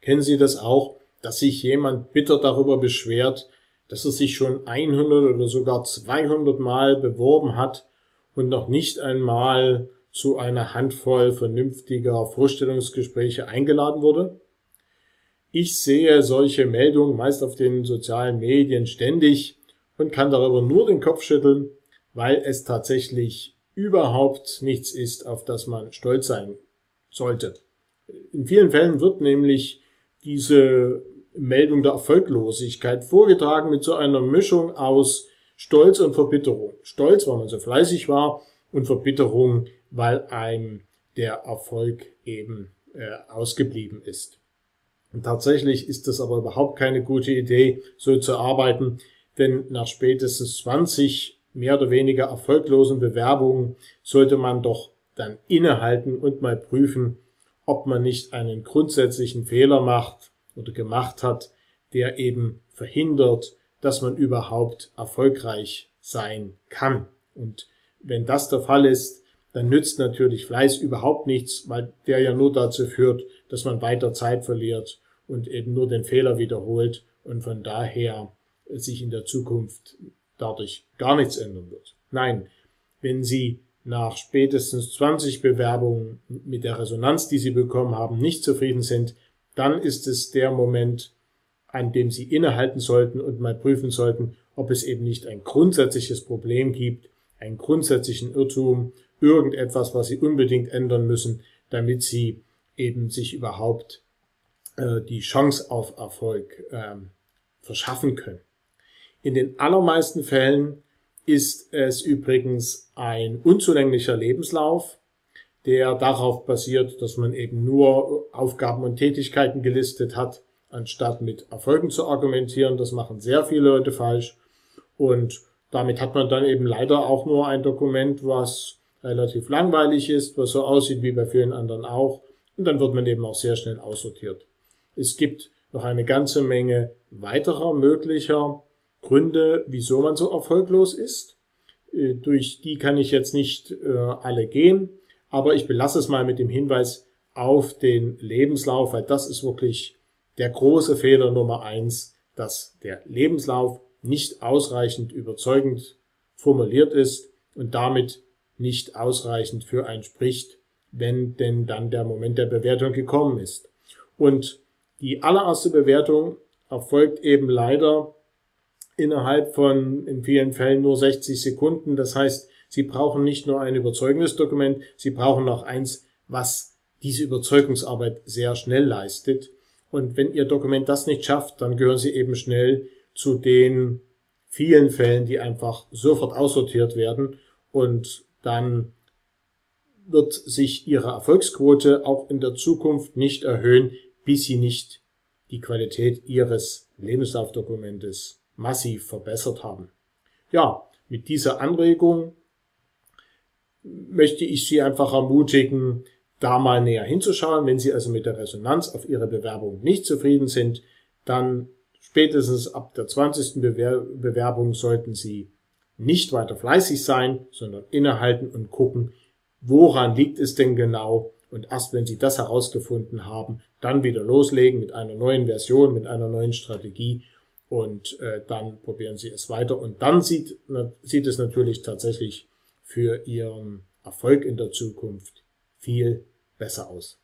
[0.00, 3.48] Kennen Sie das auch, dass sich jemand bitter darüber beschwert,
[3.88, 7.86] dass er sich schon 100 oder sogar 200 Mal beworben hat
[8.34, 14.40] und noch nicht einmal zu einer Handvoll vernünftiger Vorstellungsgespräche eingeladen wurde?
[15.52, 19.58] Ich sehe solche Meldungen meist auf den sozialen Medien ständig
[19.98, 21.70] und kann darüber nur den Kopf schütteln,
[22.14, 26.56] weil es tatsächlich überhaupt nichts ist, auf das man stolz sein
[27.10, 27.54] sollte.
[28.32, 29.79] In vielen Fällen wird nämlich
[30.24, 31.02] diese
[31.34, 36.74] Meldung der Erfolglosigkeit vorgetragen mit so einer Mischung aus Stolz und Verbitterung.
[36.82, 40.82] Stolz, weil man so fleißig war und Verbitterung, weil einem
[41.16, 44.38] der Erfolg eben äh, ausgeblieben ist.
[45.12, 48.98] Und tatsächlich ist das aber überhaupt keine gute Idee, so zu arbeiten,
[49.38, 56.42] denn nach spätestens 20 mehr oder weniger erfolglosen Bewerbungen sollte man doch dann innehalten und
[56.42, 57.18] mal prüfen,
[57.70, 61.52] ob man nicht einen grundsätzlichen Fehler macht oder gemacht hat,
[61.92, 67.06] der eben verhindert, dass man überhaupt erfolgreich sein kann.
[67.32, 67.68] Und
[68.00, 72.52] wenn das der Fall ist, dann nützt natürlich Fleiß überhaupt nichts, weil der ja nur
[72.52, 77.62] dazu führt, dass man weiter Zeit verliert und eben nur den Fehler wiederholt und von
[77.62, 78.32] daher
[78.66, 79.96] sich in der Zukunft
[80.38, 81.94] dadurch gar nichts ändern wird.
[82.10, 82.48] Nein,
[83.00, 88.82] wenn Sie nach spätestens 20 Bewerbungen mit der Resonanz, die Sie bekommen haben, nicht zufrieden
[88.82, 89.14] sind,
[89.54, 91.12] dann ist es der Moment,
[91.68, 96.24] an dem Sie innehalten sollten und mal prüfen sollten, ob es eben nicht ein grundsätzliches
[96.24, 102.42] Problem gibt, einen grundsätzlichen Irrtum, irgendetwas, was Sie unbedingt ändern müssen, damit Sie
[102.76, 104.02] eben sich überhaupt
[104.76, 106.96] äh, die Chance auf Erfolg äh,
[107.60, 108.40] verschaffen können.
[109.22, 110.82] In den allermeisten Fällen
[111.32, 114.98] ist es übrigens ein unzulänglicher Lebenslauf,
[115.66, 121.90] der darauf basiert, dass man eben nur Aufgaben und Tätigkeiten gelistet hat, anstatt mit Erfolgen
[121.90, 122.76] zu argumentieren.
[122.76, 124.36] Das machen sehr viele Leute falsch.
[124.96, 130.36] Und damit hat man dann eben leider auch nur ein Dokument, was relativ langweilig ist,
[130.36, 132.22] was so aussieht wie bei vielen anderen auch.
[132.56, 134.46] Und dann wird man eben auch sehr schnell aussortiert.
[134.96, 138.62] Es gibt noch eine ganze Menge weiterer möglicher
[139.02, 141.36] Gründe, wieso man so erfolglos ist.
[141.92, 144.90] Äh, durch die kann ich jetzt nicht äh, alle gehen,
[145.28, 149.96] aber ich belasse es mal mit dem Hinweis auf den Lebenslauf, weil das ist wirklich
[150.38, 155.96] der große Fehler Nummer eins, dass der Lebenslauf nicht ausreichend überzeugend
[156.36, 158.22] formuliert ist und damit
[158.56, 160.58] nicht ausreichend für einen spricht,
[160.92, 163.68] wenn denn dann der Moment der Bewertung gekommen ist.
[164.16, 164.60] Und
[165.00, 166.36] die allererste Bewertung
[166.68, 168.14] erfolgt eben leider
[169.00, 171.96] innerhalb von in vielen Fällen nur 60 Sekunden.
[171.96, 177.24] Das heißt, Sie brauchen nicht nur ein überzeugendes Dokument, Sie brauchen noch eins, was diese
[177.24, 179.50] Überzeugungsarbeit sehr schnell leistet.
[179.90, 184.00] Und wenn Ihr Dokument das nicht schafft, dann gehören Sie eben schnell zu den
[184.46, 187.38] vielen Fällen, die einfach sofort aussortiert werden
[187.72, 188.92] und dann
[190.06, 193.92] wird sich Ihre Erfolgsquote auch in der Zukunft nicht erhöhen,
[194.24, 195.02] bis Sie nicht
[195.50, 199.90] die Qualität Ihres Lebenslaufdokumentes massiv verbessert haben.
[200.52, 202.34] Ja, mit dieser Anregung
[203.82, 206.04] möchte ich Sie einfach ermutigen,
[206.40, 207.66] da mal näher hinzuschauen.
[207.66, 210.82] Wenn Sie also mit der Resonanz auf Ihre Bewerbung nicht zufrieden sind,
[211.24, 211.68] dann
[212.00, 213.62] spätestens ab der 20.
[213.62, 215.50] Bewerbung sollten Sie
[215.96, 219.12] nicht weiter fleißig sein, sondern innehalten und gucken,
[219.62, 221.32] woran liegt es denn genau?
[221.50, 226.06] Und erst wenn Sie das herausgefunden haben, dann wieder loslegen mit einer neuen Version, mit
[226.06, 227.24] einer neuen Strategie
[227.70, 229.78] und äh, dann probieren Sie es weiter.
[229.78, 230.58] Und dann sieht,
[231.02, 232.48] sieht es natürlich tatsächlich
[232.82, 235.44] für Ihren Erfolg in der Zukunft
[235.78, 236.26] viel
[236.58, 237.19] besser aus.